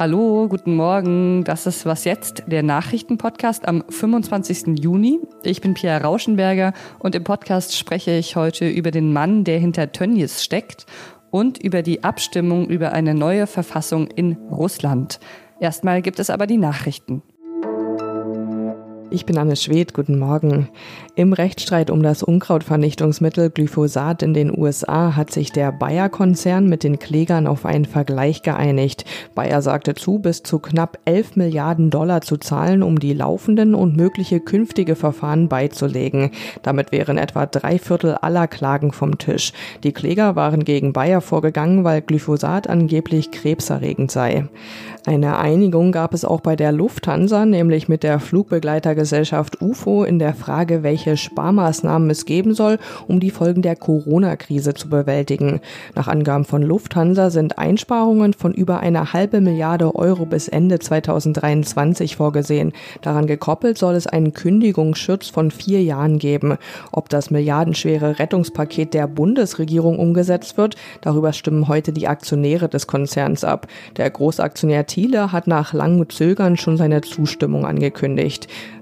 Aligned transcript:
Hallo, 0.00 0.48
guten 0.48 0.76
Morgen. 0.76 1.44
Das 1.44 1.66
ist 1.66 1.84
Was 1.84 2.04
jetzt, 2.04 2.44
der 2.46 2.62
Nachrichtenpodcast 2.62 3.68
am 3.68 3.84
25. 3.86 4.78
Juni. 4.82 5.20
Ich 5.42 5.60
bin 5.60 5.74
Pia 5.74 5.98
Rauschenberger 5.98 6.72
und 7.00 7.14
im 7.14 7.22
Podcast 7.22 7.76
spreche 7.76 8.12
ich 8.12 8.34
heute 8.34 8.66
über 8.66 8.92
den 8.92 9.12
Mann, 9.12 9.44
der 9.44 9.58
hinter 9.58 9.92
Tönnies 9.92 10.42
steckt 10.42 10.86
und 11.30 11.58
über 11.58 11.82
die 11.82 12.02
Abstimmung 12.02 12.70
über 12.70 12.92
eine 12.92 13.12
neue 13.12 13.46
Verfassung 13.46 14.06
in 14.06 14.38
Russland. 14.50 15.20
Erstmal 15.60 16.00
gibt 16.00 16.18
es 16.18 16.30
aber 16.30 16.46
die 16.46 16.56
Nachrichten. 16.56 17.22
Ich 19.12 19.26
bin 19.26 19.38
Anne 19.38 19.56
Schwedt, 19.56 19.92
guten 19.92 20.20
Morgen. 20.20 20.68
Im 21.16 21.32
Rechtsstreit 21.32 21.90
um 21.90 22.00
das 22.00 22.22
Unkrautvernichtungsmittel 22.22 23.50
Glyphosat 23.50 24.22
in 24.22 24.34
den 24.34 24.56
USA 24.56 25.16
hat 25.16 25.32
sich 25.32 25.50
der 25.50 25.72
Bayer-Konzern 25.72 26.68
mit 26.68 26.84
den 26.84 27.00
Klägern 27.00 27.48
auf 27.48 27.66
einen 27.66 27.86
Vergleich 27.86 28.42
geeinigt. 28.42 29.04
Bayer 29.34 29.62
sagte 29.62 29.96
zu, 29.96 30.20
bis 30.20 30.44
zu 30.44 30.60
knapp 30.60 30.96
11 31.06 31.34
Milliarden 31.34 31.90
Dollar 31.90 32.20
zu 32.20 32.36
zahlen, 32.36 32.84
um 32.84 33.00
die 33.00 33.12
laufenden 33.12 33.74
und 33.74 33.96
mögliche 33.96 34.38
künftige 34.38 34.94
Verfahren 34.94 35.48
beizulegen. 35.48 36.30
Damit 36.62 36.92
wären 36.92 37.18
etwa 37.18 37.46
drei 37.46 37.80
Viertel 37.80 38.14
aller 38.14 38.46
Klagen 38.46 38.92
vom 38.92 39.18
Tisch. 39.18 39.52
Die 39.82 39.92
Kläger 39.92 40.36
waren 40.36 40.62
gegen 40.62 40.92
Bayer 40.92 41.20
vorgegangen, 41.20 41.82
weil 41.82 42.00
Glyphosat 42.00 42.68
angeblich 42.68 43.32
krebserregend 43.32 44.12
sei. 44.12 44.48
Eine 45.06 45.38
Einigung 45.38 45.92
gab 45.92 46.14
es 46.14 46.24
auch 46.24 46.40
bei 46.40 46.56
der 46.56 46.72
Lufthansa, 46.72 47.46
nämlich 47.46 47.88
mit 47.88 48.02
der 48.02 48.20
Flugbegleitergesellschaft 49.00 49.62
UFO 49.62 50.04
in 50.04 50.18
der 50.18 50.34
Frage, 50.34 50.82
welche 50.82 51.16
Sparmaßnahmen 51.16 52.10
es 52.10 52.24
geben 52.24 52.54
soll, 52.54 52.78
um 53.08 53.20
die 53.20 53.30
Folgen 53.30 53.62
der 53.62 53.76
Corona-Krise 53.76 54.74
zu 54.74 54.88
bewältigen. 54.88 55.60
Nach 55.94 56.08
Angaben 56.08 56.44
von 56.44 56.62
Lufthansa 56.62 57.30
sind 57.30 57.58
Einsparungen 57.58 58.34
von 58.34 58.52
über 58.52 58.80
einer 58.80 59.12
halbe 59.12 59.40
Milliarde 59.40 59.94
Euro 59.94 60.26
bis 60.26 60.48
Ende 60.48 60.78
2023 60.78 62.16
vorgesehen. 62.16 62.72
Daran 63.02 63.26
gekoppelt 63.26 63.78
soll 63.78 63.94
es 63.94 64.06
einen 64.06 64.34
Kündigungsschutz 64.34 65.28
von 65.28 65.50
vier 65.50 65.82
Jahren 65.82 66.18
geben. 66.18 66.56
Ob 66.92 67.08
das 67.08 67.30
milliardenschwere 67.30 68.18
Rettungspaket 68.18 68.94
der 68.94 69.06
Bundesregierung 69.06 69.98
umgesetzt 69.98 70.56
wird, 70.56 70.76
darüber 71.00 71.32
stimmen 71.32 71.68
heute 71.68 71.92
die 71.92 72.08
Aktionäre 72.08 72.68
des 72.68 72.86
Konzerns 72.86 73.44
ab. 73.44 73.66
Der 73.96 74.10
Großaktionär 74.10 74.86
Thiele 74.86 75.32
hat 75.32 75.46
nach 75.46 75.72
langem 75.72 76.08
Zögern 76.10 76.56
schon 76.56 76.76
seine 76.76 77.00
Zustimmung 77.00 77.64
angekündigt. 77.64 78.48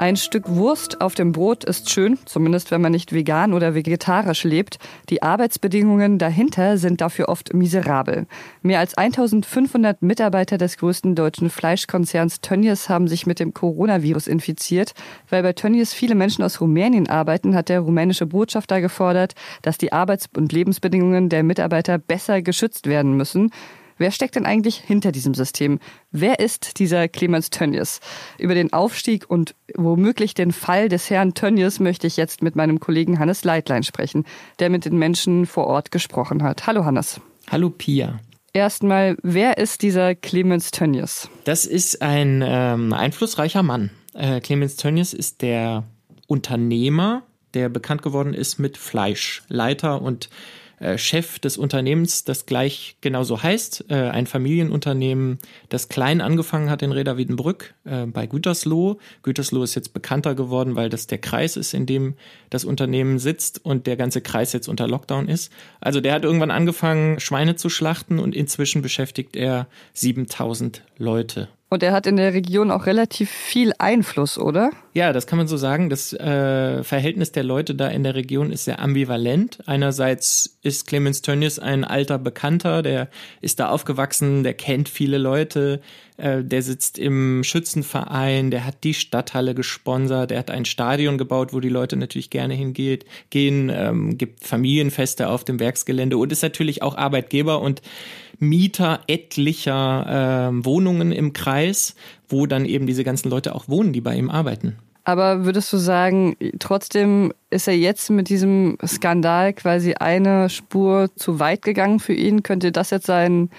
Ein 0.00 0.16
Stück 0.16 0.48
Wurst 0.48 1.02
auf 1.02 1.14
dem 1.14 1.32
Brot 1.32 1.62
ist 1.62 1.90
schön, 1.90 2.18
zumindest 2.24 2.70
wenn 2.70 2.80
man 2.80 2.90
nicht 2.90 3.12
vegan 3.12 3.52
oder 3.52 3.74
vegetarisch 3.74 4.44
lebt. 4.44 4.78
Die 5.10 5.22
Arbeitsbedingungen 5.22 6.16
dahinter 6.16 6.78
sind 6.78 7.02
dafür 7.02 7.28
oft 7.28 7.52
miserabel. 7.52 8.26
Mehr 8.62 8.78
als 8.78 8.94
1500 8.96 10.00
Mitarbeiter 10.00 10.56
des 10.56 10.78
größten 10.78 11.14
deutschen 11.14 11.50
Fleischkonzerns 11.50 12.40
Tönnies 12.40 12.88
haben 12.88 13.08
sich 13.08 13.26
mit 13.26 13.40
dem 13.40 13.52
Coronavirus 13.52 14.26
infiziert. 14.26 14.94
Weil 15.28 15.42
bei 15.42 15.52
Tönnies 15.52 15.92
viele 15.92 16.14
Menschen 16.14 16.44
aus 16.44 16.62
Rumänien 16.62 17.06
arbeiten, 17.06 17.54
hat 17.54 17.68
der 17.68 17.80
rumänische 17.80 18.24
Botschafter 18.24 18.80
gefordert, 18.80 19.34
dass 19.60 19.76
die 19.76 19.92
Arbeits- 19.92 20.30
und 20.34 20.50
Lebensbedingungen 20.50 21.28
der 21.28 21.42
Mitarbeiter 21.42 21.98
besser 21.98 22.40
geschützt 22.40 22.86
werden 22.86 23.18
müssen. 23.18 23.50
Wer 24.00 24.12
steckt 24.12 24.34
denn 24.34 24.46
eigentlich 24.46 24.76
hinter 24.76 25.12
diesem 25.12 25.34
System? 25.34 25.78
Wer 26.10 26.40
ist 26.40 26.78
dieser 26.78 27.06
Clemens 27.06 27.50
Tönnies? 27.50 28.00
Über 28.38 28.54
den 28.54 28.72
Aufstieg 28.72 29.28
und 29.28 29.54
womöglich 29.76 30.32
den 30.32 30.52
Fall 30.52 30.88
des 30.88 31.10
Herrn 31.10 31.34
Tönnies 31.34 31.80
möchte 31.80 32.06
ich 32.06 32.16
jetzt 32.16 32.42
mit 32.42 32.56
meinem 32.56 32.80
Kollegen 32.80 33.18
Hannes 33.18 33.44
Leitlein 33.44 33.82
sprechen, 33.82 34.24
der 34.58 34.70
mit 34.70 34.86
den 34.86 34.96
Menschen 34.96 35.44
vor 35.44 35.66
Ort 35.66 35.90
gesprochen 35.90 36.42
hat. 36.42 36.66
Hallo 36.66 36.86
Hannes. 36.86 37.20
Hallo 37.50 37.68
Pia. 37.68 38.18
Erstmal, 38.54 39.18
wer 39.22 39.58
ist 39.58 39.82
dieser 39.82 40.14
Clemens 40.14 40.70
Tönnies? 40.70 41.28
Das 41.44 41.66
ist 41.66 42.00
ein 42.00 42.42
ähm, 42.42 42.94
einflussreicher 42.94 43.62
Mann. 43.62 43.90
Äh, 44.14 44.40
Clemens 44.40 44.76
Tönnies 44.76 45.12
ist 45.12 45.42
der 45.42 45.84
Unternehmer, 46.26 47.24
der 47.52 47.68
bekannt 47.68 48.00
geworden 48.00 48.32
ist 48.32 48.58
mit 48.58 48.78
Fleisch, 48.78 49.42
Leiter 49.48 50.00
und 50.00 50.30
äh, 50.80 50.98
Chef 50.98 51.38
des 51.38 51.56
Unternehmens, 51.58 52.24
das 52.24 52.46
gleich 52.46 52.96
genauso 53.00 53.42
heißt, 53.42 53.84
äh, 53.90 53.94
ein 53.94 54.26
Familienunternehmen, 54.26 55.38
das 55.68 55.88
klein 55.88 56.20
angefangen 56.20 56.70
hat 56.70 56.82
in 56.82 56.90
Reda 56.92 57.16
Wiedenbrück 57.16 57.74
äh, 57.84 58.06
bei 58.06 58.26
Gütersloh. 58.26 58.98
Gütersloh 59.22 59.62
ist 59.62 59.74
jetzt 59.74 59.92
bekannter 59.92 60.34
geworden, 60.34 60.76
weil 60.76 60.88
das 60.88 61.06
der 61.06 61.18
Kreis 61.18 61.56
ist, 61.56 61.74
in 61.74 61.86
dem 61.86 62.14
das 62.48 62.64
Unternehmen 62.64 63.18
sitzt 63.18 63.64
und 63.64 63.86
der 63.86 63.96
ganze 63.96 64.22
Kreis 64.22 64.52
jetzt 64.52 64.68
unter 64.68 64.88
Lockdown 64.88 65.28
ist. 65.28 65.52
Also 65.80 66.00
der 66.00 66.14
hat 66.14 66.24
irgendwann 66.24 66.50
angefangen, 66.50 67.20
Schweine 67.20 67.56
zu 67.56 67.68
schlachten 67.68 68.18
und 68.18 68.34
inzwischen 68.34 68.82
beschäftigt 68.82 69.36
er 69.36 69.68
7000 69.92 70.82
Leute. 70.96 71.48
Und 71.72 71.84
er 71.84 71.92
hat 71.92 72.08
in 72.08 72.16
der 72.16 72.34
Region 72.34 72.72
auch 72.72 72.86
relativ 72.86 73.30
viel 73.30 73.72
Einfluss, 73.78 74.38
oder? 74.38 74.70
Ja, 74.92 75.12
das 75.12 75.28
kann 75.28 75.38
man 75.38 75.46
so 75.46 75.56
sagen. 75.56 75.88
Das 75.88 76.12
äh, 76.12 76.82
Verhältnis 76.82 77.30
der 77.30 77.44
Leute 77.44 77.76
da 77.76 77.86
in 77.86 78.02
der 78.02 78.16
Region 78.16 78.50
ist 78.50 78.64
sehr 78.64 78.80
ambivalent. 78.80 79.60
Einerseits 79.66 80.58
ist 80.62 80.88
Clemens 80.88 81.22
Tönnies 81.22 81.60
ein 81.60 81.84
alter 81.84 82.18
Bekannter, 82.18 82.82
der 82.82 83.08
ist 83.40 83.60
da 83.60 83.68
aufgewachsen, 83.68 84.42
der 84.42 84.54
kennt 84.54 84.88
viele 84.88 85.16
Leute, 85.16 85.80
äh, 86.20 86.44
der 86.44 86.62
sitzt 86.62 86.98
im 86.98 87.42
Schützenverein, 87.42 88.50
der 88.50 88.64
hat 88.64 88.84
die 88.84 88.94
Stadthalle 88.94 89.54
gesponsert, 89.54 90.30
der 90.30 90.38
hat 90.38 90.50
ein 90.50 90.64
Stadion 90.64 91.18
gebaut, 91.18 91.52
wo 91.52 91.60
die 91.60 91.68
Leute 91.68 91.96
natürlich 91.96 92.30
gerne 92.30 92.54
hingeht, 92.54 93.04
gehen, 93.30 93.70
ähm, 93.72 94.18
gibt 94.18 94.44
Familienfeste 94.44 95.28
auf 95.28 95.44
dem 95.44 95.60
Werksgelände 95.60 96.16
und 96.16 96.32
ist 96.32 96.42
natürlich 96.42 96.82
auch 96.82 96.96
Arbeitgeber 96.96 97.60
und 97.60 97.82
Mieter 98.38 99.00
etlicher 99.06 100.50
äh, 100.50 100.64
Wohnungen 100.64 101.12
im 101.12 101.32
Kreis, 101.32 101.94
wo 102.28 102.46
dann 102.46 102.64
eben 102.64 102.86
diese 102.86 103.04
ganzen 103.04 103.28
Leute 103.28 103.54
auch 103.54 103.68
wohnen, 103.68 103.92
die 103.92 104.00
bei 104.00 104.16
ihm 104.16 104.30
arbeiten. 104.30 104.76
Aber 105.04 105.44
würdest 105.44 105.72
du 105.72 105.76
sagen, 105.76 106.36
trotzdem 106.58 107.32
ist 107.48 107.66
er 107.66 107.76
jetzt 107.76 108.10
mit 108.10 108.28
diesem 108.28 108.76
Skandal 108.86 109.52
quasi 109.52 109.94
eine 109.94 110.48
Spur 110.48 111.10
zu 111.16 111.40
weit 111.40 111.62
gegangen 111.62 112.00
für 112.00 112.12
ihn? 112.12 112.42
Könnte 112.42 112.70
das 112.70 112.90
jetzt 112.90 113.06
seinen 113.06 113.50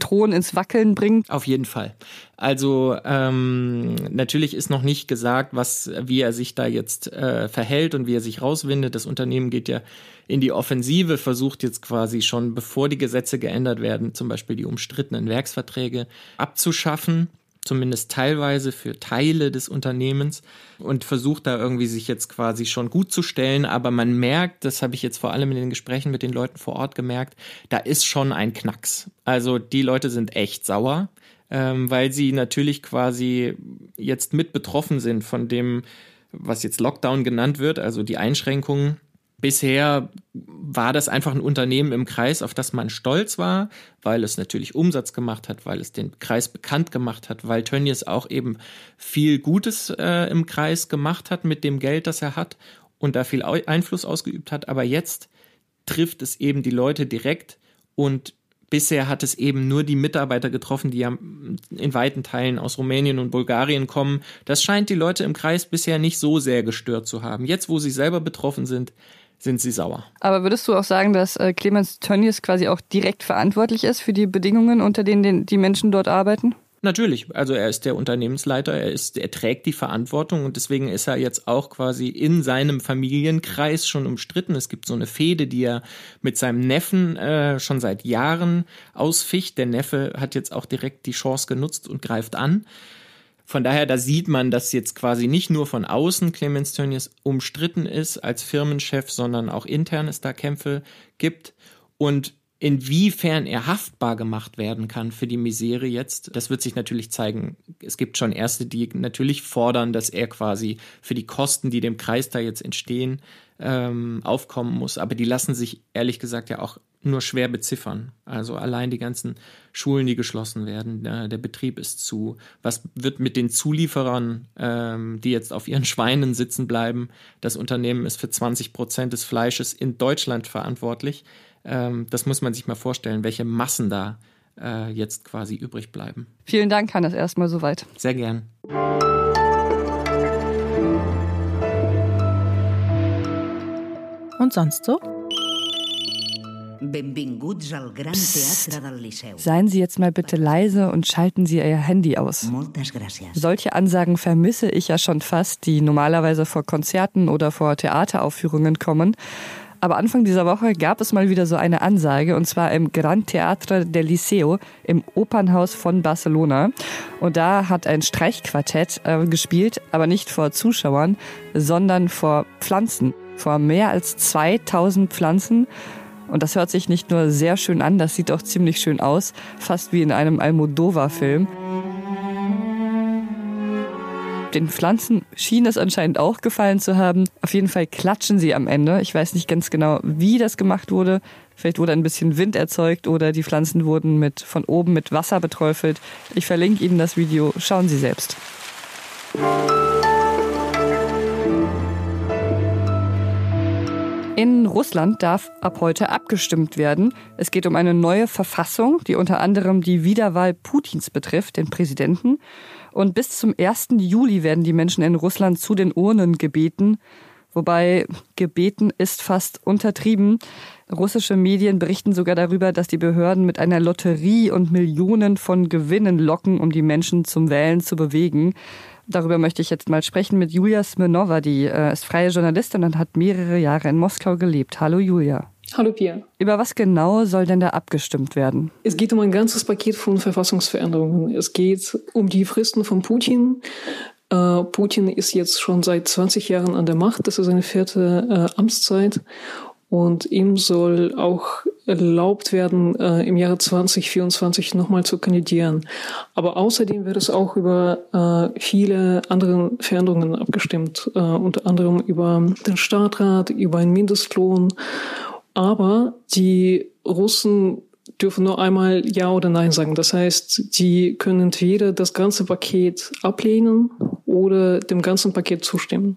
Thron 0.00 0.32
ins 0.32 0.54
Wackeln 0.54 0.94
bringen? 0.94 1.24
Auf 1.28 1.46
jeden 1.46 1.64
Fall. 1.64 1.94
Also 2.36 2.96
ähm, 3.04 3.94
natürlich 4.10 4.54
ist 4.54 4.70
noch 4.70 4.82
nicht 4.82 5.08
gesagt, 5.08 5.54
was, 5.54 5.90
wie 6.02 6.20
er 6.20 6.32
sich 6.32 6.54
da 6.54 6.66
jetzt 6.66 7.12
äh, 7.12 7.48
verhält 7.48 7.94
und 7.94 8.06
wie 8.06 8.16
er 8.16 8.20
sich 8.20 8.42
rauswindet. 8.42 8.94
Das 8.94 9.06
Unternehmen 9.06 9.50
geht 9.50 9.68
ja 9.68 9.80
in 10.26 10.40
die 10.40 10.52
Offensive, 10.52 11.16
versucht 11.16 11.62
jetzt 11.62 11.80
quasi 11.80 12.22
schon, 12.22 12.54
bevor 12.54 12.88
die 12.88 12.98
Gesetze 12.98 13.38
geändert 13.38 13.80
werden, 13.80 14.14
zum 14.14 14.28
Beispiel 14.28 14.56
die 14.56 14.66
umstrittenen 14.66 15.28
Werksverträge 15.28 16.06
abzuschaffen 16.36 17.28
zumindest 17.68 18.10
teilweise 18.10 18.72
für 18.72 18.98
Teile 18.98 19.52
des 19.52 19.68
Unternehmens 19.68 20.42
und 20.78 21.04
versucht 21.04 21.46
da 21.46 21.58
irgendwie 21.58 21.86
sich 21.86 22.08
jetzt 22.08 22.28
quasi 22.28 22.66
schon 22.66 22.90
gut 22.90 23.12
zu 23.12 23.22
stellen. 23.22 23.64
Aber 23.64 23.90
man 23.90 24.18
merkt, 24.18 24.64
das 24.64 24.82
habe 24.82 24.94
ich 24.94 25.02
jetzt 25.02 25.18
vor 25.18 25.32
allem 25.32 25.50
in 25.52 25.58
den 25.58 25.70
Gesprächen 25.70 26.10
mit 26.10 26.22
den 26.22 26.32
Leuten 26.32 26.58
vor 26.58 26.76
Ort 26.76 26.94
gemerkt, 26.94 27.36
da 27.68 27.76
ist 27.76 28.06
schon 28.06 28.32
ein 28.32 28.52
Knacks. 28.52 29.10
Also 29.24 29.58
die 29.58 29.82
Leute 29.82 30.10
sind 30.10 30.34
echt 30.34 30.64
sauer, 30.64 31.10
ähm, 31.50 31.90
weil 31.90 32.10
sie 32.10 32.32
natürlich 32.32 32.82
quasi 32.82 33.54
jetzt 33.96 34.32
mit 34.32 34.52
betroffen 34.52 34.98
sind 34.98 35.22
von 35.22 35.46
dem, 35.46 35.82
was 36.32 36.62
jetzt 36.62 36.80
Lockdown 36.80 37.22
genannt 37.22 37.58
wird, 37.58 37.78
also 37.78 38.02
die 38.02 38.16
Einschränkungen 38.16 38.98
Bisher 39.40 40.10
war 40.32 40.92
das 40.92 41.08
einfach 41.08 41.32
ein 41.32 41.40
Unternehmen 41.40 41.92
im 41.92 42.04
Kreis, 42.04 42.42
auf 42.42 42.54
das 42.54 42.72
man 42.72 42.90
stolz 42.90 43.38
war, 43.38 43.70
weil 44.02 44.24
es 44.24 44.36
natürlich 44.36 44.74
Umsatz 44.74 45.12
gemacht 45.12 45.48
hat, 45.48 45.64
weil 45.64 45.80
es 45.80 45.92
den 45.92 46.18
Kreis 46.18 46.48
bekannt 46.48 46.90
gemacht 46.90 47.28
hat, 47.28 47.46
weil 47.46 47.62
Tönnies 47.62 48.02
auch 48.02 48.28
eben 48.30 48.58
viel 48.96 49.38
Gutes 49.38 49.90
äh, 49.90 50.28
im 50.28 50.46
Kreis 50.46 50.88
gemacht 50.88 51.30
hat 51.30 51.44
mit 51.44 51.62
dem 51.62 51.78
Geld, 51.78 52.08
das 52.08 52.20
er 52.20 52.34
hat 52.34 52.56
und 52.98 53.14
da 53.14 53.22
viel 53.22 53.44
Einfluss 53.44 54.04
ausgeübt 54.04 54.50
hat. 54.50 54.68
Aber 54.68 54.82
jetzt 54.82 55.28
trifft 55.86 56.20
es 56.22 56.40
eben 56.40 56.64
die 56.64 56.70
Leute 56.70 57.06
direkt 57.06 57.58
und 57.94 58.34
Bisher 58.70 59.08
hat 59.08 59.22
es 59.22 59.34
eben 59.34 59.66
nur 59.66 59.82
die 59.82 59.96
Mitarbeiter 59.96 60.50
getroffen, 60.50 60.90
die 60.90 60.98
ja 60.98 61.16
in 61.70 61.94
weiten 61.94 62.22
Teilen 62.22 62.58
aus 62.58 62.76
Rumänien 62.76 63.18
und 63.18 63.30
Bulgarien 63.30 63.86
kommen. 63.86 64.22
Das 64.44 64.62
scheint 64.62 64.90
die 64.90 64.94
Leute 64.94 65.24
im 65.24 65.32
Kreis 65.32 65.64
bisher 65.64 65.98
nicht 65.98 66.18
so 66.18 66.38
sehr 66.38 66.62
gestört 66.62 67.06
zu 67.06 67.22
haben. 67.22 67.46
Jetzt, 67.46 67.70
wo 67.70 67.78
sie 67.78 67.90
selber 67.90 68.20
betroffen 68.20 68.66
sind, 68.66 68.92
sind 69.38 69.60
sie 69.60 69.70
sauer. 69.70 70.04
Aber 70.20 70.42
würdest 70.42 70.66
du 70.68 70.74
auch 70.74 70.84
sagen, 70.84 71.12
dass 71.12 71.36
äh, 71.36 71.52
Clemens 71.52 72.00
Tönnies 72.00 72.42
quasi 72.42 72.68
auch 72.68 72.80
direkt 72.80 73.22
verantwortlich 73.22 73.84
ist 73.84 74.00
für 74.00 74.12
die 74.12 74.26
Bedingungen, 74.26 74.80
unter 74.80 75.04
denen 75.04 75.46
die 75.46 75.58
Menschen 75.58 75.92
dort 75.92 76.08
arbeiten? 76.08 76.54
Natürlich, 76.80 77.34
also 77.34 77.54
er 77.54 77.68
ist 77.68 77.86
der 77.86 77.96
Unternehmensleiter, 77.96 78.72
er 78.72 78.92
ist, 78.92 79.18
er 79.18 79.32
trägt 79.32 79.66
die 79.66 79.72
Verantwortung 79.72 80.44
und 80.44 80.54
deswegen 80.54 80.88
ist 80.88 81.08
er 81.08 81.16
jetzt 81.16 81.48
auch 81.48 81.70
quasi 81.70 82.06
in 82.06 82.44
seinem 82.44 82.80
Familienkreis 82.80 83.88
schon 83.88 84.06
umstritten. 84.06 84.54
Es 84.54 84.68
gibt 84.68 84.86
so 84.86 84.94
eine 84.94 85.06
Fehde, 85.06 85.48
die 85.48 85.64
er 85.64 85.82
mit 86.22 86.38
seinem 86.38 86.60
Neffen 86.60 87.16
äh, 87.16 87.58
schon 87.58 87.80
seit 87.80 88.04
Jahren 88.04 88.64
ausficht. 88.94 89.58
Der 89.58 89.66
Neffe 89.66 90.12
hat 90.16 90.36
jetzt 90.36 90.52
auch 90.52 90.66
direkt 90.66 91.06
die 91.06 91.12
Chance 91.12 91.48
genutzt 91.48 91.88
und 91.88 92.00
greift 92.00 92.36
an. 92.36 92.64
Von 93.50 93.64
daher, 93.64 93.86
da 93.86 93.96
sieht 93.96 94.28
man, 94.28 94.50
dass 94.50 94.72
jetzt 94.72 94.94
quasi 94.94 95.26
nicht 95.26 95.48
nur 95.48 95.66
von 95.66 95.86
außen 95.86 96.32
Clemens 96.32 96.74
Tönnies 96.74 97.10
umstritten 97.22 97.86
ist 97.86 98.18
als 98.18 98.42
Firmenchef, 98.42 99.10
sondern 99.10 99.48
auch 99.48 99.64
intern 99.64 100.06
es 100.06 100.20
da 100.20 100.34
Kämpfe 100.34 100.82
gibt. 101.16 101.54
Und 101.96 102.34
Inwiefern 102.60 103.46
er 103.46 103.68
haftbar 103.68 104.16
gemacht 104.16 104.58
werden 104.58 104.88
kann 104.88 105.12
für 105.12 105.28
die 105.28 105.36
Misere 105.36 105.86
jetzt, 105.86 106.34
das 106.34 106.50
wird 106.50 106.60
sich 106.60 106.74
natürlich 106.74 107.12
zeigen. 107.12 107.56
Es 107.80 107.96
gibt 107.96 108.18
schon 108.18 108.32
Erste, 108.32 108.66
die 108.66 108.88
natürlich 108.94 109.42
fordern, 109.42 109.92
dass 109.92 110.10
er 110.10 110.26
quasi 110.26 110.78
für 111.00 111.14
die 111.14 111.24
Kosten, 111.24 111.70
die 111.70 111.78
dem 111.78 111.96
Kreis 111.98 112.30
da 112.30 112.40
jetzt 112.40 112.64
entstehen, 112.64 113.22
ähm, 113.60 114.22
aufkommen 114.24 114.76
muss. 114.76 114.98
Aber 114.98 115.14
die 115.14 115.24
lassen 115.24 115.54
sich 115.54 115.82
ehrlich 115.94 116.18
gesagt 116.18 116.50
ja 116.50 116.58
auch 116.58 116.78
nur 117.08 117.20
schwer 117.20 117.48
beziffern. 117.48 118.12
Also 118.24 118.56
allein 118.56 118.90
die 118.90 118.98
ganzen 118.98 119.34
Schulen, 119.72 120.06
die 120.06 120.16
geschlossen 120.16 120.66
werden, 120.66 121.02
der, 121.02 121.28
der 121.28 121.38
Betrieb 121.38 121.78
ist 121.78 122.04
zu. 122.04 122.36
Was 122.62 122.82
wird 122.94 123.20
mit 123.20 123.36
den 123.36 123.50
Zulieferern, 123.50 124.46
ähm, 124.56 125.20
die 125.22 125.30
jetzt 125.30 125.52
auf 125.52 125.68
ihren 125.68 125.84
Schweinen 125.84 126.34
sitzen 126.34 126.66
bleiben? 126.66 127.08
Das 127.40 127.56
Unternehmen 127.56 128.06
ist 128.06 128.20
für 128.20 128.30
20 128.30 128.72
Prozent 128.72 129.12
des 129.12 129.24
Fleisches 129.24 129.72
in 129.72 129.98
Deutschland 129.98 130.46
verantwortlich. 130.46 131.24
Ähm, 131.64 132.06
das 132.10 132.26
muss 132.26 132.42
man 132.42 132.54
sich 132.54 132.66
mal 132.66 132.74
vorstellen, 132.74 133.24
welche 133.24 133.44
Massen 133.44 133.90
da 133.90 134.18
äh, 134.60 134.90
jetzt 134.90 135.24
quasi 135.24 135.54
übrig 135.54 135.92
bleiben. 135.92 136.26
Vielen 136.44 136.68
Dank, 136.68 136.94
Hannes, 136.94 137.14
erstmal 137.14 137.48
soweit. 137.48 137.86
Sehr 137.96 138.14
gern. 138.14 138.42
Und 144.38 144.52
sonst 144.52 144.84
so? 144.84 145.17
Psst. 148.12 148.80
Seien 149.36 149.68
Sie 149.68 149.78
jetzt 149.78 149.98
mal 149.98 150.12
bitte 150.12 150.36
leise 150.36 150.90
und 150.92 151.06
schalten 151.06 151.46
Sie 151.46 151.56
Ihr 151.56 151.76
Handy 151.76 152.16
aus. 152.16 152.50
Solche 153.32 153.72
Ansagen 153.72 154.16
vermisse 154.16 154.68
ich 154.70 154.88
ja 154.88 154.98
schon 154.98 155.20
fast, 155.20 155.66
die 155.66 155.80
normalerweise 155.80 156.46
vor 156.46 156.62
Konzerten 156.62 157.28
oder 157.28 157.50
vor 157.50 157.76
Theateraufführungen 157.76 158.78
kommen. 158.78 159.16
Aber 159.80 159.96
Anfang 159.96 160.24
dieser 160.24 160.44
Woche 160.44 160.72
gab 160.72 161.00
es 161.00 161.12
mal 161.12 161.28
wieder 161.28 161.46
so 161.46 161.54
eine 161.54 161.82
Ansage, 161.82 162.34
und 162.34 162.46
zwar 162.46 162.72
im 162.72 162.90
Gran 162.92 163.26
Teatre 163.26 163.86
del 163.86 164.06
Liceo 164.06 164.58
im 164.82 165.04
Opernhaus 165.14 165.74
von 165.74 166.02
Barcelona. 166.02 166.70
Und 167.20 167.36
da 167.36 167.68
hat 167.68 167.86
ein 167.86 168.02
Streichquartett 168.02 169.00
äh, 169.04 169.24
gespielt, 169.26 169.80
aber 169.92 170.08
nicht 170.08 170.30
vor 170.30 170.50
Zuschauern, 170.50 171.16
sondern 171.54 172.08
vor 172.08 172.44
Pflanzen, 172.60 173.14
vor 173.36 173.60
mehr 173.60 173.90
als 173.90 174.16
2000 174.16 175.12
Pflanzen. 175.12 175.68
Und 176.30 176.42
das 176.42 176.56
hört 176.56 176.70
sich 176.70 176.88
nicht 176.88 177.10
nur 177.10 177.30
sehr 177.30 177.56
schön 177.56 177.82
an, 177.82 177.98
das 177.98 178.14
sieht 178.14 178.30
auch 178.30 178.42
ziemlich 178.42 178.78
schön 178.78 179.00
aus, 179.00 179.32
fast 179.58 179.92
wie 179.92 180.02
in 180.02 180.12
einem 180.12 180.40
Almodovar-Film. 180.40 181.48
Den 184.54 184.68
Pflanzen 184.68 185.26
schien 185.34 185.66
es 185.66 185.76
anscheinend 185.76 186.18
auch 186.18 186.40
gefallen 186.40 186.80
zu 186.80 186.96
haben. 186.96 187.24
Auf 187.42 187.52
jeden 187.52 187.68
Fall 187.68 187.86
klatschen 187.86 188.38
sie 188.38 188.54
am 188.54 188.66
Ende. 188.66 189.00
Ich 189.02 189.14
weiß 189.14 189.34
nicht 189.34 189.46
ganz 189.46 189.68
genau, 189.68 190.00
wie 190.02 190.38
das 190.38 190.56
gemacht 190.56 190.90
wurde. 190.90 191.20
Vielleicht 191.54 191.78
wurde 191.78 191.92
ein 191.92 192.02
bisschen 192.02 192.38
Wind 192.38 192.56
erzeugt 192.56 193.08
oder 193.08 193.32
die 193.32 193.42
Pflanzen 193.42 193.84
wurden 193.84 194.18
mit, 194.18 194.40
von 194.40 194.64
oben 194.64 194.94
mit 194.94 195.12
Wasser 195.12 195.40
beträufelt. 195.40 196.00
Ich 196.34 196.46
verlinke 196.46 196.84
Ihnen 196.84 196.98
das 196.98 197.16
Video. 197.16 197.52
Schauen 197.58 197.88
Sie 197.88 197.98
selbst. 197.98 198.36
In 204.38 204.66
Russland 204.66 205.20
darf 205.24 205.50
ab 205.62 205.80
heute 205.80 206.10
abgestimmt 206.10 206.76
werden. 206.76 207.12
Es 207.38 207.50
geht 207.50 207.66
um 207.66 207.74
eine 207.74 207.92
neue 207.92 208.28
Verfassung, 208.28 209.00
die 209.04 209.16
unter 209.16 209.40
anderem 209.40 209.80
die 209.80 210.04
Wiederwahl 210.04 210.54
Putins 210.54 211.10
betrifft, 211.10 211.56
den 211.56 211.70
Präsidenten. 211.70 212.38
Und 212.92 213.14
bis 213.14 213.30
zum 213.30 213.52
1. 213.58 213.88
Juli 213.98 214.44
werden 214.44 214.62
die 214.62 214.72
Menschen 214.72 215.02
in 215.02 215.16
Russland 215.16 215.58
zu 215.58 215.74
den 215.74 215.92
Urnen 215.92 216.38
gebeten. 216.38 216.98
Wobei 217.52 218.06
gebeten 218.36 218.92
ist 218.96 219.22
fast 219.22 219.58
untertrieben. 219.66 220.38
Russische 220.92 221.34
Medien 221.34 221.80
berichten 221.80 222.12
sogar 222.12 222.36
darüber, 222.36 222.72
dass 222.72 222.86
die 222.86 222.96
Behörden 222.96 223.44
mit 223.44 223.58
einer 223.58 223.80
Lotterie 223.80 224.52
und 224.52 224.70
Millionen 224.70 225.36
von 225.36 225.68
Gewinnen 225.68 226.20
locken, 226.20 226.60
um 226.60 226.70
die 226.70 226.82
Menschen 226.82 227.24
zum 227.24 227.50
Wählen 227.50 227.80
zu 227.80 227.96
bewegen. 227.96 228.54
Darüber 229.10 229.38
möchte 229.38 229.62
ich 229.62 229.70
jetzt 229.70 229.88
mal 229.88 230.02
sprechen 230.02 230.38
mit 230.38 230.52
Julia 230.52 230.84
Smirnova, 230.84 231.40
die 231.40 231.64
äh, 231.64 231.92
ist 231.92 232.04
freie 232.04 232.28
Journalistin 232.28 232.84
und 232.84 232.98
hat 232.98 233.16
mehrere 233.16 233.56
Jahre 233.56 233.88
in 233.88 233.96
Moskau 233.96 234.36
gelebt. 234.36 234.80
Hallo 234.80 234.98
Julia. 234.98 235.50
Hallo 235.72 235.92
Pia. 235.92 236.20
Über 236.38 236.58
was 236.58 236.74
genau 236.74 237.24
soll 237.24 237.46
denn 237.46 237.60
da 237.60 237.70
abgestimmt 237.70 238.36
werden? 238.36 238.70
Es 238.84 238.98
geht 238.98 239.14
um 239.14 239.20
ein 239.20 239.32
ganzes 239.32 239.64
Paket 239.64 239.96
von 239.96 240.18
Verfassungsveränderungen. 240.18 241.34
Es 241.34 241.54
geht 241.54 241.98
um 242.12 242.28
die 242.28 242.44
Fristen 242.44 242.84
von 242.84 243.00
Putin. 243.00 243.62
Äh, 244.28 244.64
Putin 244.64 245.08
ist 245.08 245.32
jetzt 245.32 245.58
schon 245.58 245.82
seit 245.82 246.06
20 246.06 246.50
Jahren 246.50 246.74
an 246.74 246.84
der 246.84 246.94
Macht. 246.94 247.26
Das 247.26 247.38
ist 247.38 247.46
seine 247.46 247.62
vierte 247.62 248.50
äh, 248.54 248.60
Amtszeit. 248.60 249.20
Und 249.88 250.26
ihm 250.26 250.58
soll 250.58 251.14
auch 251.16 251.64
erlaubt 251.88 252.52
werden, 252.52 252.94
äh, 253.00 253.22
im 253.22 253.36
Jahre 253.36 253.58
2024 253.58 254.74
nochmal 254.74 255.04
zu 255.04 255.18
kandidieren. 255.18 255.86
Aber 256.34 256.56
außerdem 256.56 257.04
wird 257.04 257.16
es 257.16 257.30
auch 257.30 257.56
über 257.56 257.98
äh, 258.12 258.60
viele 258.60 259.22
andere 259.28 259.72
Veränderungen 259.80 260.36
abgestimmt, 260.36 261.10
äh, 261.14 261.18
unter 261.18 261.66
anderem 261.66 262.00
über 262.00 262.44
den 262.66 262.76
Staatsrat, 262.76 263.50
über 263.50 263.78
einen 263.78 263.92
Mindestlohn 263.92 264.68
aber 265.58 266.14
die 266.36 266.86
Russen 267.04 267.82
dürfen 268.22 268.44
nur 268.44 268.60
einmal 268.60 269.02
Ja 269.04 269.32
oder 269.32 269.48
Nein 269.48 269.72
sagen. 269.72 269.96
Das 269.96 270.12
heißt, 270.12 270.78
die 270.78 271.16
können 271.16 271.40
entweder 271.40 271.92
das 271.92 272.14
ganze 272.14 272.44
Paket 272.44 273.10
ablehnen 273.22 273.90
oder 274.24 274.78
dem 274.78 275.02
ganzen 275.02 275.32
Paket 275.32 275.64
zustimmen. 275.64 276.16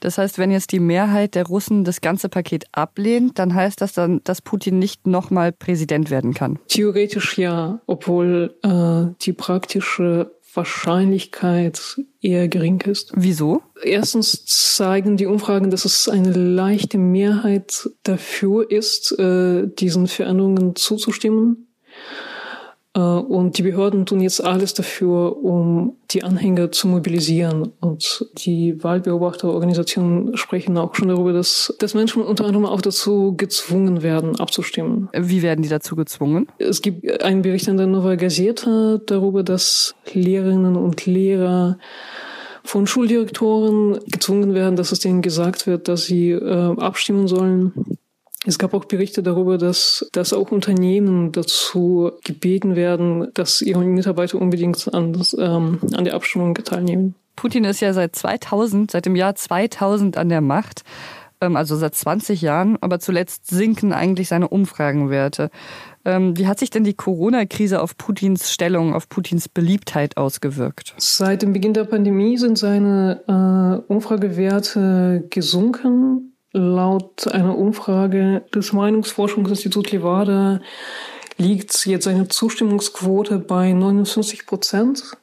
Das 0.00 0.18
heißt, 0.18 0.38
wenn 0.38 0.50
jetzt 0.50 0.72
die 0.72 0.80
Mehrheit 0.80 1.34
der 1.34 1.46
Russen 1.46 1.84
das 1.84 2.00
ganze 2.00 2.28
Paket 2.28 2.64
ablehnt, 2.72 3.38
dann 3.38 3.54
heißt 3.54 3.80
das 3.80 3.92
dann, 3.92 4.20
dass 4.24 4.42
Putin 4.42 4.78
nicht 4.78 5.06
nochmal 5.06 5.52
Präsident 5.52 6.10
werden 6.10 6.34
kann? 6.34 6.58
Theoretisch 6.68 7.38
ja, 7.38 7.80
obwohl 7.86 8.54
äh, 8.62 9.14
die 9.22 9.32
praktische 9.32 10.32
Wahrscheinlichkeit 10.54 12.00
eher 12.20 12.48
gering 12.48 12.80
ist. 12.82 13.12
Wieso? 13.14 13.62
Erstens 13.82 14.44
zeigen 14.44 15.16
die 15.16 15.26
Umfragen, 15.26 15.70
dass 15.70 15.84
es 15.84 16.08
eine 16.08 16.32
leichte 16.32 16.98
Mehrheit 16.98 17.88
dafür 18.02 18.70
ist, 18.70 19.18
äh, 19.18 19.66
diesen 19.66 20.06
Veränderungen 20.06 20.76
zuzustimmen. 20.76 21.68
Äh, 22.94 23.00
und 23.00 23.58
die 23.58 23.62
Behörden 23.62 24.06
tun 24.06 24.20
jetzt 24.20 24.42
alles 24.42 24.74
dafür, 24.74 25.42
um 25.42 25.96
die 26.10 26.22
Anhänger 26.22 26.72
zu 26.72 26.88
mobilisieren. 26.88 27.72
Und 27.80 28.26
die 28.38 28.82
Wahlbeobachterorganisationen 28.82 30.36
sprechen 30.36 30.76
auch 30.76 30.94
schon 30.94 31.08
darüber, 31.08 31.32
dass, 31.32 31.74
dass 31.78 31.94
Menschen 31.94 32.22
unter 32.22 32.44
anderem 32.44 32.66
auch 32.66 32.82
dazu 32.82 33.34
gezwungen 33.36 34.02
werden, 34.02 34.38
abzustimmen. 34.38 35.08
Wie 35.12 35.42
werden 35.42 35.62
die 35.62 35.68
dazu 35.68 35.96
gezwungen? 35.96 36.48
Es 36.58 36.82
gibt 36.82 37.22
einen 37.22 37.42
Bericht 37.42 37.68
in 37.68 37.76
der 37.76 37.86
Nova 37.86 38.16
Gazeta 38.16 39.00
darüber, 39.06 39.42
dass 39.42 39.94
Lehrerinnen 40.12 40.76
und 40.76 41.06
Lehrer 41.06 41.78
von 42.64 42.86
Schuldirektoren 42.86 43.98
gezwungen 44.06 44.54
werden, 44.54 44.76
dass 44.76 44.92
es 44.92 45.00
denen 45.00 45.22
gesagt 45.22 45.66
wird, 45.66 45.88
dass 45.88 46.04
sie 46.04 46.30
äh, 46.30 46.76
abstimmen 46.78 47.26
sollen. 47.26 47.98
Es 48.44 48.58
gab 48.58 48.74
auch 48.74 48.84
Berichte 48.84 49.22
darüber, 49.22 49.56
dass, 49.56 50.08
dass 50.12 50.32
auch 50.32 50.50
Unternehmen 50.50 51.30
dazu 51.30 52.10
gebeten 52.24 52.74
werden, 52.74 53.28
dass 53.34 53.62
ihre 53.62 53.84
Mitarbeiter 53.84 54.40
unbedingt 54.40 54.92
an, 54.92 55.22
ähm, 55.38 55.78
an 55.92 56.04
der 56.04 56.14
Abstimmung 56.14 56.54
teilnehmen. 56.54 57.14
Putin 57.36 57.64
ist 57.64 57.80
ja 57.80 57.92
seit 57.92 58.16
2000, 58.16 58.90
seit 58.90 59.06
dem 59.06 59.16
Jahr 59.16 59.34
2000 59.34 60.16
an 60.16 60.28
der 60.28 60.40
Macht, 60.40 60.82
ähm, 61.40 61.56
also 61.56 61.76
seit 61.76 61.94
20 61.94 62.42
Jahren, 62.42 62.78
aber 62.80 62.98
zuletzt 62.98 63.48
sinken 63.48 63.92
eigentlich 63.92 64.28
seine 64.28 64.48
Umfragenwerte. 64.48 65.50
Ähm, 66.04 66.36
wie 66.36 66.48
hat 66.48 66.58
sich 66.58 66.70
denn 66.70 66.82
die 66.82 66.94
Corona-Krise 66.94 67.80
auf 67.80 67.96
Putins 67.96 68.52
Stellung, 68.52 68.92
auf 68.92 69.08
Putins 69.08 69.48
Beliebtheit 69.48 70.16
ausgewirkt? 70.16 70.94
Seit 70.98 71.42
dem 71.42 71.52
Beginn 71.52 71.74
der 71.74 71.84
Pandemie 71.84 72.38
sind 72.38 72.58
seine 72.58 73.22
äh, 73.28 73.92
Umfragewerte 73.92 75.24
gesunken. 75.30 76.31
Laut 76.52 77.26
einer 77.28 77.56
Umfrage 77.56 78.44
des 78.54 78.72
Meinungsforschungsinstituts 78.72 79.90
Levada 79.92 80.60
liegt 81.38 81.86
jetzt 81.86 82.04
seine 82.04 82.28
Zustimmungsquote 82.28 83.38
bei 83.38 83.72
59 83.72 84.46
Prozent. 84.46 85.16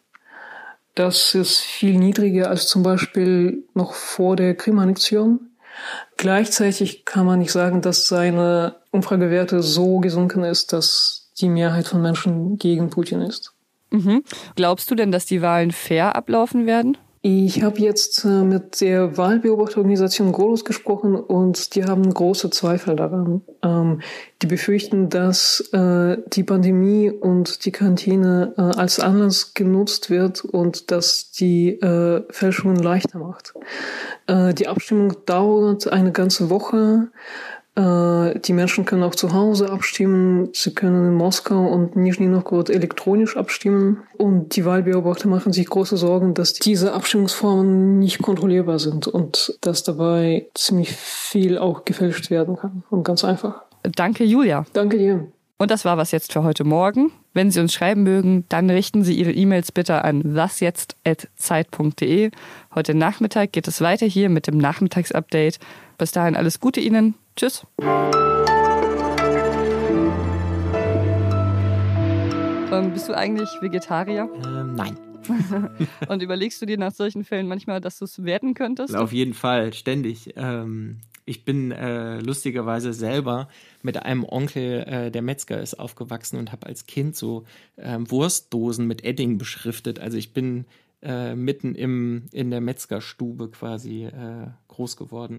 Das 0.96 1.36
ist 1.36 1.60
viel 1.60 1.98
niedriger 1.98 2.50
als 2.50 2.68
zum 2.68 2.84
Beispiel 2.84 3.64
noch 3.74 3.94
vor 3.94 4.36
der 4.36 4.56
Krim-Annexion. 4.56 5.40
Gleichzeitig 6.18 7.06
kann 7.06 7.26
man 7.26 7.40
nicht 7.40 7.52
sagen, 7.52 7.82
dass 7.82 8.08
seine 8.08 8.76
Umfragewerte 8.92 9.62
so 9.62 10.00
gesunken 10.00 10.44
ist, 10.44 10.74
dass 10.74 11.32
die 11.38 11.48
Mehrheit 11.48 11.88
von 11.88 12.02
Menschen 12.02 12.58
gegen 12.58 12.90
Putin 12.90 13.22
ist. 13.22 13.54
Mhm. 13.92 14.24
Glaubst 14.56 14.92
du 14.92 14.96
denn, 14.96 15.12
dass 15.12 15.26
die 15.26 15.42
Wahlen 15.42 15.72
fair 15.72 16.16
ablaufen 16.16 16.66
werden? 16.66 16.98
Ich 17.22 17.64
habe 17.64 17.80
jetzt 17.80 18.24
äh, 18.24 18.44
mit 18.44 18.80
der 18.80 19.18
Wahlbeobachterorganisation 19.18 20.32
Golos 20.32 20.64
gesprochen 20.64 21.16
und 21.16 21.76
die 21.76 21.84
haben 21.84 22.14
große 22.14 22.50
Zweifel 22.50 22.96
daran. 22.96 23.42
Ähm, 23.62 24.00
die 24.42 24.48
befürchten, 24.48 25.10
dass 25.10 25.60
äh, 25.74 26.18
die 26.28 26.44
Pandemie 26.44 27.12
und 27.12 27.66
die 27.66 27.74
Quarantäne 27.74 28.54
äh, 28.58 28.62
als 28.62 29.02
Anlass 29.02 29.54
genutzt 29.54 30.10
wird 30.10 30.46
und 30.46 30.92
dass 30.92 31.32
die 31.32 31.72
äh, 31.82 32.24
Fälschungen 32.30 32.82
leichter 32.82 33.20
macht. 33.20 33.54
Äh, 34.28 34.54
die 34.54 34.70
Abstimmung 34.70 35.14
dauert 35.26 35.90
eine 35.90 36.14
ganze 36.14 36.50
Woche. 36.50 37.10
Äh, 37.80 38.40
die 38.40 38.54
Menschen 38.54 38.86
können 38.86 39.04
auch 39.04 39.16
zu 39.16 39.34
Hause 39.34 39.70
abstimmen. 39.70 40.50
Sie 40.54 40.74
können 40.74 41.08
in 41.08 41.14
Moskau 41.14 41.66
und 41.68 41.96
Nizhny 41.96 42.28
Novgorod 42.28 42.70
elektronisch 42.70 43.38
abstimmen. 43.38 44.04
Und 44.18 44.58
die 44.58 44.66
Wahlbeobachter 44.66 45.30
machen 45.30 45.54
sich 45.54 45.68
große 45.68 45.96
Sorgen, 45.96 46.34
dass 46.34 46.54
diese 46.54 46.92
Abstimmungsformen 46.94 48.00
nicht 48.00 48.22
kontrollierbar 48.22 48.80
sind 48.80 49.08
und 49.08 49.58
dass 49.62 49.84
dabei 49.84 50.48
ziemlich 50.54 50.92
viel 50.92 51.58
auch 51.58 51.86
gefälscht 51.86 52.30
werden 52.30 52.58
kann. 52.58 52.84
Und 52.90 53.04
ganz 53.04 53.24
einfach. 53.24 53.62
Danke, 53.84 54.26
Julia. 54.26 54.66
Danke 54.74 54.98
dir. 54.98 55.28
Und 55.58 55.72
das 55.72 55.86
war 55.86 55.98
was 55.98 56.12
jetzt 56.12 56.34
für 56.34 56.44
heute 56.44 56.66
Morgen. 56.66 57.12
Wenn 57.34 57.52
Sie 57.52 57.62
uns 57.62 57.74
schreiben 57.74 58.04
mögen, 58.04 58.46
dann 58.50 58.70
richten 58.70 59.04
Sie 59.04 59.14
Ihre 59.14 59.32
E-Mails 59.32 59.72
bitte 59.72 60.04
an 60.04 60.36
wasjetzt.zeit.de. 60.36 62.32
Heute 62.76 62.94
Nachmittag 62.94 63.54
geht 63.54 63.68
es 63.68 63.80
weiter 63.82 64.06
hier 64.06 64.30
mit 64.30 64.48
dem 64.48 64.58
Nachmittagsupdate. 64.58 65.60
Bis 65.98 66.12
dahin 66.12 66.36
alles 66.36 66.60
Gute 66.60 66.82
Ihnen. 66.82 67.16
Tschüss. 67.40 67.66
Ähm, 72.70 72.92
bist 72.92 73.08
du 73.08 73.16
eigentlich 73.16 73.50
Vegetarier? 73.62 74.30
Ähm, 74.46 74.76
nein. 74.76 74.98
Und 76.10 76.22
überlegst 76.22 76.62
du 76.62 76.66
dir 76.66 76.78
nach 76.78 76.92
solchen 76.92 77.24
Fällen 77.24 77.48
manchmal, 77.48 77.80
dass 77.80 77.98
du 78.00 78.04
es 78.04 78.26
werden 78.26 78.56
könntest? 78.56 78.94
Auf 78.94 79.14
jeden 79.14 79.34
Fall, 79.34 79.72
ständig. 79.72 80.34
Ähm, 80.36 81.00
ich 81.24 81.46
bin 81.46 81.72
äh, 81.72 82.20
lustigerweise 82.20 82.92
selber 82.92 83.48
mit 83.84 84.04
einem 84.04 84.26
Onkel, 84.26 84.82
äh, 84.82 85.10
der 85.10 85.22
Metzger 85.22 85.62
ist, 85.62 85.80
aufgewachsen 85.80 86.38
und 86.38 86.52
habe 86.52 86.68
als 86.68 86.88
Kind 86.88 87.16
so 87.16 87.46
ähm, 87.78 88.12
Wurstdosen 88.12 88.86
mit 88.86 89.06
Edding 89.06 89.38
beschriftet. 89.38 90.00
Also 90.00 90.18
ich 90.18 90.34
bin 90.34 90.66
äh, 91.02 91.36
mitten 91.36 91.76
im, 91.76 92.28
in 92.34 92.52
der 92.52 92.60
Metzgerstube 92.60 93.50
quasi 93.50 94.04
äh, 94.04 94.48
groß 94.68 94.98
geworden. 94.98 95.38